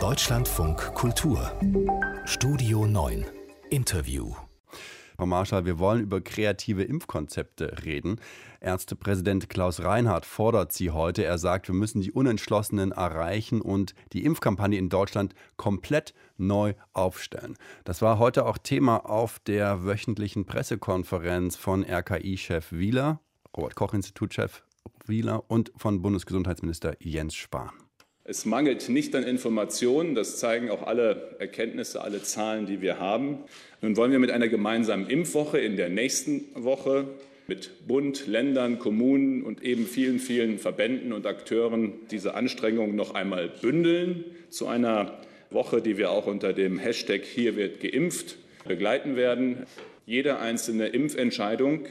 [0.00, 1.52] Deutschlandfunk Kultur
[2.24, 3.26] Studio 9
[3.70, 4.34] Interview
[5.16, 8.20] Frau Marschall, wir wollen über kreative Impfkonzepte reden.
[8.60, 11.24] Ärztepräsident Klaus Reinhardt fordert sie heute.
[11.24, 17.56] Er sagt, wir müssen die Unentschlossenen erreichen und die Impfkampagne in Deutschland komplett neu aufstellen.
[17.84, 23.20] Das war heute auch Thema auf der wöchentlichen Pressekonferenz von RKI-Chef Wieler,
[23.56, 24.62] Robert-Koch-Institut-Chef
[25.06, 27.83] Wieler und von Bundesgesundheitsminister Jens Spahn.
[28.26, 33.44] Es mangelt nicht an Informationen, das zeigen auch alle Erkenntnisse, alle Zahlen, die wir haben.
[33.82, 37.06] Nun wollen wir mit einer gemeinsamen Impfwoche in der nächsten Woche
[37.46, 43.50] mit Bund, Ländern, Kommunen und eben vielen, vielen Verbänden und Akteuren diese Anstrengungen noch einmal
[43.60, 45.18] bündeln zu einer
[45.50, 49.66] Woche, die wir auch unter dem Hashtag Hier wird geimpft begleiten werden.
[50.06, 51.88] Jede einzelne Impfentscheidung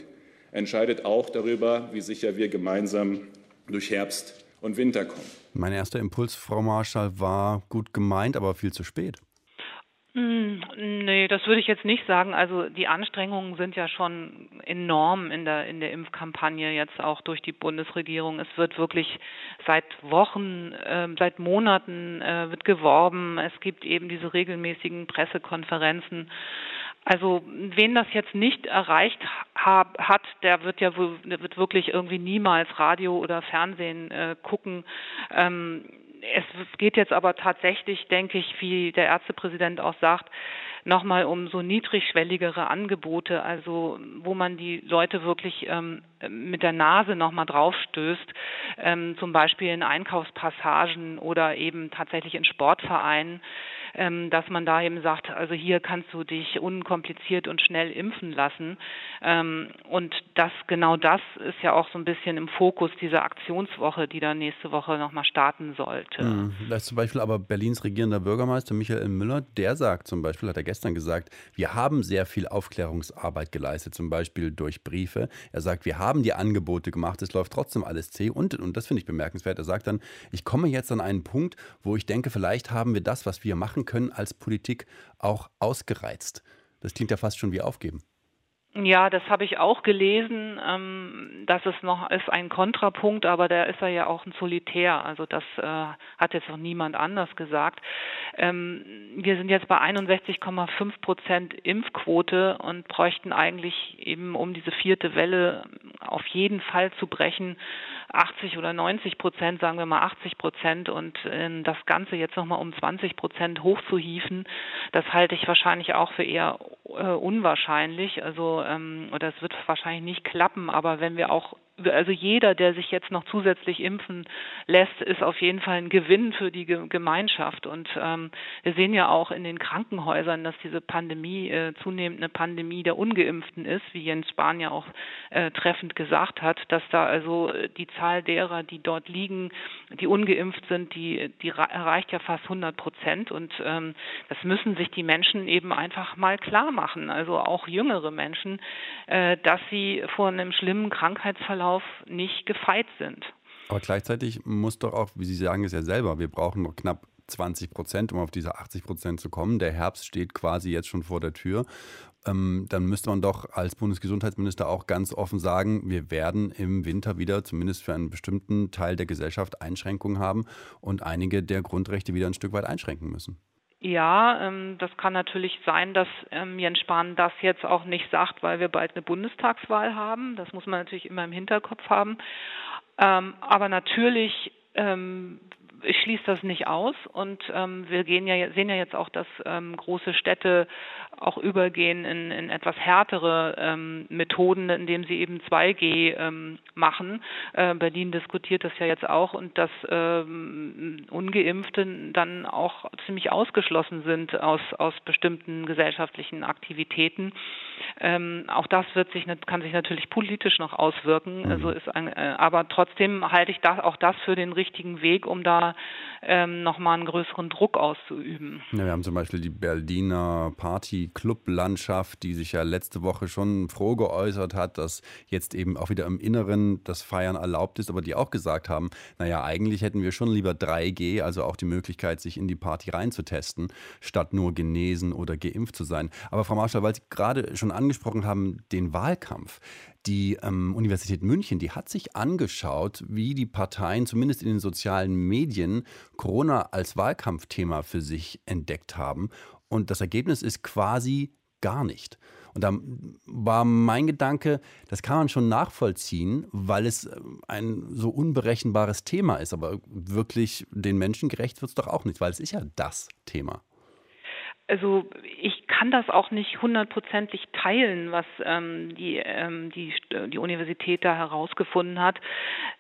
[0.52, 3.28] entscheidet auch darüber, wie sicher wir gemeinsam
[3.68, 5.26] durch Herbst und Winter kommen.
[5.54, 9.20] Mein erster Impuls, Frau Marschall, war gut gemeint, aber viel zu spät.
[10.16, 12.36] Hm, nee, das würde ich jetzt nicht sagen.
[12.36, 17.42] Also die Anstrengungen sind ja schon enorm in der in der Impfkampagne jetzt auch durch
[17.42, 18.40] die Bundesregierung.
[18.40, 19.20] Es wird wirklich
[19.66, 23.40] seit Wochen, äh, seit Monaten äh, wird geworben.
[23.40, 26.30] Es gibt eben diese regelmäßigen Pressekonferenzen.
[27.06, 29.20] Also wen das jetzt nicht erreicht
[29.56, 34.86] hab, hat, der wird ja der wird wirklich irgendwie niemals Radio oder Fernsehen äh, gucken.
[35.32, 35.86] Ähm,
[36.22, 40.30] es geht jetzt aber tatsächlich, denke ich, wie der Ärztepräsident auch sagt,
[40.86, 47.16] nochmal um so niedrigschwelligere Angebote, also wo man die Leute wirklich ähm, mit der Nase
[47.16, 48.34] nochmal draufstößt,
[48.80, 53.42] ähm, zum Beispiel in Einkaufspassagen oder eben tatsächlich in Sportvereinen
[53.96, 58.32] ähm, dass man da eben sagt, also hier kannst du dich unkompliziert und schnell impfen
[58.32, 58.78] lassen.
[59.22, 64.08] Ähm, und das genau das ist ja auch so ein bisschen im Fokus dieser Aktionswoche,
[64.08, 66.24] die dann nächste Woche nochmal starten sollte.
[66.24, 66.54] Mhm.
[66.70, 70.58] Da ist zum Beispiel aber Berlins regierender Bürgermeister Michael Müller, der sagt zum Beispiel, hat
[70.58, 75.30] er gestern gesagt, wir haben sehr viel Aufklärungsarbeit geleistet, zum Beispiel durch Briefe.
[75.52, 78.30] Er sagt, wir haben die Angebote gemacht, es läuft trotzdem alles zäh.
[78.30, 80.00] Und, und das finde ich bemerkenswert, er sagt dann,
[80.32, 83.56] ich komme jetzt an einen Punkt, wo ich denke, vielleicht haben wir das, was wir
[83.56, 84.86] machen können, als Politik
[85.20, 86.44] auch ausgereizt.
[86.82, 88.04] Das klingt ja fast schon wie aufgeben.
[88.76, 90.60] Ja, das habe ich auch gelesen.
[90.66, 95.06] Ähm, dass es noch ist ein Kontrapunkt, aber der ist er ja auch ein Solitär.
[95.06, 95.64] Also das äh,
[96.18, 97.82] hat jetzt noch niemand anders gesagt.
[98.36, 98.84] Ähm,
[99.18, 105.66] wir sind jetzt bei 61,5 Prozent Impfquote und bräuchten eigentlich eben, um diese vierte Welle
[106.14, 107.58] auf jeden Fall zu brechen,
[108.12, 112.60] 80 oder 90 Prozent, sagen wir mal 80 Prozent und äh, das Ganze jetzt nochmal
[112.60, 114.46] um 20 Prozent hochzuhieven,
[114.92, 118.24] das halte ich wahrscheinlich auch für eher äh, unwahrscheinlich.
[118.24, 122.76] Also ähm, oder es wird wahrscheinlich nicht klappen, aber wenn wir auch also jeder, der
[122.76, 124.26] sich jetzt noch zusätzlich impfen
[124.68, 127.66] lässt, ist auf jeden Fall ein Gewinn für die Gemeinschaft.
[127.66, 128.30] Und ähm,
[128.62, 132.98] wir sehen ja auch in den Krankenhäusern, dass diese Pandemie äh, zunehmend eine Pandemie der
[132.98, 134.86] Ungeimpften ist, wie Jens Spahn ja auch
[135.32, 139.50] äh, treffend gesagt hat, dass da also äh, die Zahl derer, die dort liegen,
[140.00, 143.32] die ungeimpft sind, die, die erreicht ja fast 100 Prozent.
[143.32, 143.96] Und ähm,
[144.30, 148.62] das müssen sich die Menschen eben einfach mal klar machen, also auch jüngere Menschen,
[149.08, 153.24] äh, dass sie vor einem schlimmen Krankheitsverlauf Verlauf nicht gefeit sind.
[153.70, 157.08] Aber gleichzeitig muss doch auch, wie Sie sagen es ja selber, wir brauchen noch knapp
[157.28, 159.60] 20 Prozent, um auf diese 80 Prozent zu kommen.
[159.60, 161.66] Der Herbst steht quasi jetzt schon vor der Tür.
[162.26, 167.18] Ähm, dann müsste man doch als Bundesgesundheitsminister auch ganz offen sagen, wir werden im Winter
[167.18, 170.46] wieder zumindest für einen bestimmten Teil der Gesellschaft Einschränkungen haben
[170.82, 173.38] und einige der Grundrechte wieder ein Stück weit einschränken müssen.
[173.84, 178.42] Ja, ähm, das kann natürlich sein, dass ähm, Jens Spahn das jetzt auch nicht sagt,
[178.42, 180.38] weil wir bald eine Bundestagswahl haben.
[180.38, 182.18] Das muss man natürlich immer im Hinterkopf haben.
[182.98, 184.54] Ähm, aber natürlich
[185.84, 189.28] ich schließe das nicht aus und ähm, wir gehen ja, sehen ja jetzt auch, dass
[189.46, 190.68] ähm, große Städte
[191.20, 197.24] auch übergehen in, in etwas härtere ähm, Methoden, indem sie eben 2G ähm, machen.
[197.54, 204.04] Äh, Berlin diskutiert das ja jetzt auch und dass ähm, Ungeimpfte dann auch ziemlich ausgeschlossen
[204.04, 207.34] sind aus, aus bestimmten gesellschaftlichen Aktivitäten.
[208.00, 211.44] Ähm, auch das wird sich, kann sich natürlich politisch noch auswirken.
[211.44, 211.52] Mhm.
[211.52, 215.26] Also ist ein, äh, aber trotzdem halte ich das, auch das für den richtigen Weg,
[215.26, 215.73] um da
[216.22, 218.62] ähm, nochmal einen größeren Druck auszuüben.
[218.72, 223.96] Ja, wir haben zum Beispiel die Berliner Party-Club-Landschaft, die sich ja letzte Woche schon froh
[223.96, 228.16] geäußert hat, dass jetzt eben auch wieder im Inneren das Feiern erlaubt ist, aber die
[228.16, 228.90] auch gesagt haben,
[229.20, 232.92] naja, eigentlich hätten wir schon lieber 3G, also auch die Möglichkeit, sich in die Party
[232.92, 233.68] reinzutesten,
[234.00, 236.10] statt nur genesen oder geimpft zu sein.
[236.32, 239.60] Aber Frau Marschall, weil Sie gerade schon angesprochen haben, den Wahlkampf,
[240.06, 245.14] Die ähm, Universität München, die hat sich angeschaut, wie die Parteien zumindest in den sozialen
[245.16, 245.84] Medien
[246.18, 249.30] Corona als Wahlkampfthema für sich entdeckt haben.
[249.70, 252.20] Und das Ergebnis ist quasi gar nicht.
[252.54, 252.74] Und da
[253.26, 259.38] war mein Gedanke, das kann man schon nachvollziehen, weil es äh, ein so unberechenbares Thema
[259.38, 259.54] ist.
[259.54, 263.08] Aber wirklich den Menschen gerecht wird es doch auch nicht, weil es ist ja das
[263.26, 263.64] Thema.
[264.74, 265.06] Also
[265.40, 269.94] ich kann das auch nicht hundertprozentig teilen, was ähm, die, ähm, die,
[270.30, 272.20] die Universität da herausgefunden hat.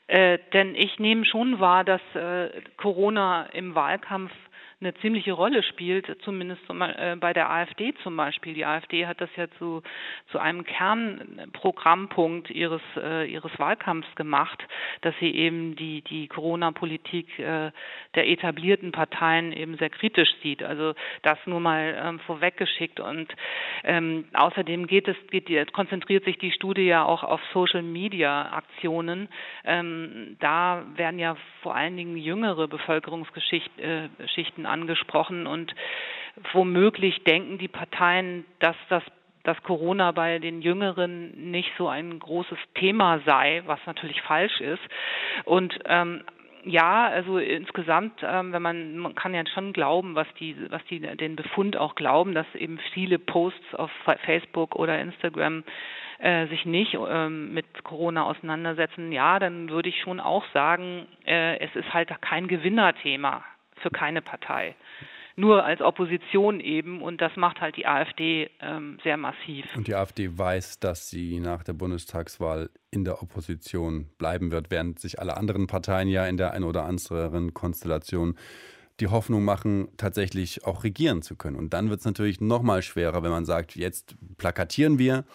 [0.07, 4.31] Äh, denn ich nehme schon wahr, dass äh, Corona im Wahlkampf
[4.83, 8.53] eine ziemliche Rolle spielt, zumindest äh, bei der AfD zum Beispiel.
[8.53, 9.81] Die AfD hat das ja zu,
[10.31, 14.61] zu einem Kernprogrammpunkt ihres, äh, ihres Wahlkampfs gemacht,
[15.01, 17.71] dass sie eben die, die Corona-Politik äh,
[18.15, 20.63] der etablierten Parteien eben sehr kritisch sieht.
[20.63, 22.99] Also das nur mal ähm, vorweggeschickt.
[22.99, 23.33] Und
[23.83, 29.29] ähm, außerdem geht es, geht konzentriert sich die Studie ja auch auf Social-Media-Aktionen.
[29.65, 29.92] Ähm,
[30.39, 35.73] da werden ja vor allen Dingen jüngere Bevölkerungsschichten angesprochen und
[36.51, 39.03] womöglich denken die Parteien, dass das
[39.43, 44.81] dass Corona bei den Jüngeren nicht so ein großes Thema sei, was natürlich falsch ist.
[45.43, 46.23] Und ähm,
[46.65, 50.99] ja, also insgesamt, ähm, wenn man, man kann ja schon glauben, was die, was die
[50.99, 53.91] den Befund auch glauben, dass eben viele Posts auf
[54.25, 55.63] Facebook oder Instagram
[56.19, 59.11] äh, sich nicht ähm, mit Corona auseinandersetzen.
[59.11, 63.43] Ja, dann würde ich schon auch sagen, äh, es ist halt kein Gewinnerthema
[63.81, 64.75] für keine Partei.
[65.35, 69.65] Nur als Opposition eben und das macht halt die AfD ähm, sehr massiv.
[69.75, 74.99] Und die AfD weiß, dass sie nach der Bundestagswahl in der Opposition bleiben wird, während
[74.99, 78.37] sich alle anderen Parteien ja in der einen oder anderen Konstellation
[78.99, 81.55] die Hoffnung machen, tatsächlich auch regieren zu können.
[81.55, 85.25] Und dann wird es natürlich noch mal schwerer, wenn man sagt, jetzt plakatieren wir.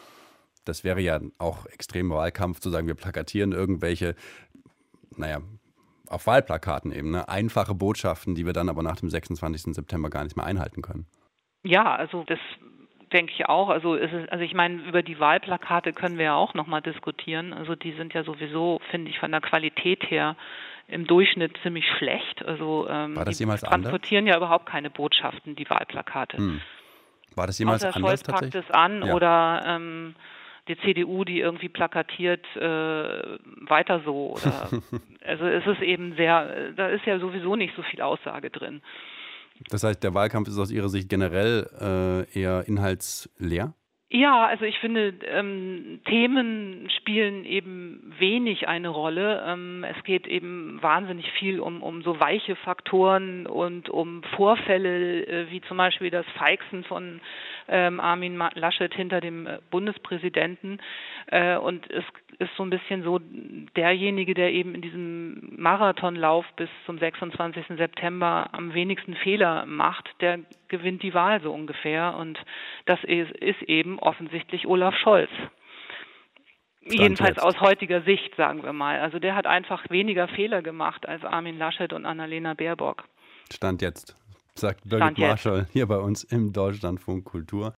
[0.65, 4.15] Das wäre ja auch extrem Wahlkampf zu sagen, wir plakatieren irgendwelche,
[5.17, 5.41] naja,
[6.11, 7.29] auf Wahlplakaten eben, ne?
[7.29, 9.75] einfache Botschaften, die wir dann aber nach dem 26.
[9.75, 11.07] September gar nicht mehr einhalten können.
[11.65, 12.39] Ja, also das
[13.13, 13.69] denke ich auch.
[13.69, 17.53] Also, ist, also ich meine, über die Wahlplakate können wir ja auch nochmal diskutieren.
[17.53, 20.37] Also die sind ja sowieso, finde ich, von der Qualität her
[20.89, 22.45] im Durchschnitt ziemlich schlecht.
[22.45, 24.35] Also ähm, War das die jemals transportieren anders?
[24.35, 26.39] ja überhaupt keine Botschaften, die Wahlplakate.
[26.39, 26.61] Hm.
[27.35, 28.65] War das jemals Außer anders Scholz packt tatsächlich?
[28.65, 29.15] es an Ja.
[29.15, 30.15] oder ähm,
[30.69, 34.35] die CDU, die irgendwie plakatiert äh, weiter so.
[34.35, 34.69] Oder,
[35.25, 38.83] also es ist eben sehr, da ist ja sowieso nicht so viel Aussage drin.
[39.71, 43.75] Das heißt, der Wahlkampf ist aus Ihrer Sicht generell äh, eher inhaltsleer?
[44.11, 49.45] Ja, also ich finde, ähm, Themen spielen eben wenig eine Rolle.
[49.47, 55.51] Ähm, es geht eben wahnsinnig viel um, um so weiche Faktoren und um Vorfälle, äh,
[55.51, 57.21] wie zum Beispiel das Feixen von
[58.01, 60.81] Armin Ma- Laschet hinter dem äh, Bundespräsidenten.
[61.27, 62.05] Äh, und es
[62.39, 63.19] ist so ein bisschen so
[63.77, 67.67] derjenige, der eben in diesem Marathonlauf bis zum 26.
[67.77, 70.39] September am wenigsten Fehler macht, der
[70.69, 72.17] gewinnt die Wahl so ungefähr.
[72.17, 72.39] Und
[72.87, 73.33] das ist,
[73.63, 75.31] eben offensichtlich Olaf Scholz.
[76.91, 77.43] Jedenfalls jetzt.
[77.45, 79.01] aus heutiger Sicht, sagen wir mal.
[79.01, 83.05] Also der hat einfach weniger Fehler gemacht als Armin Laschet und Annalena Baerbock.
[83.53, 84.15] Stand jetzt,
[84.59, 85.19] sagt Birgit.
[85.19, 87.75] Marschall hier bei uns im Deutschlandfunk Kultur.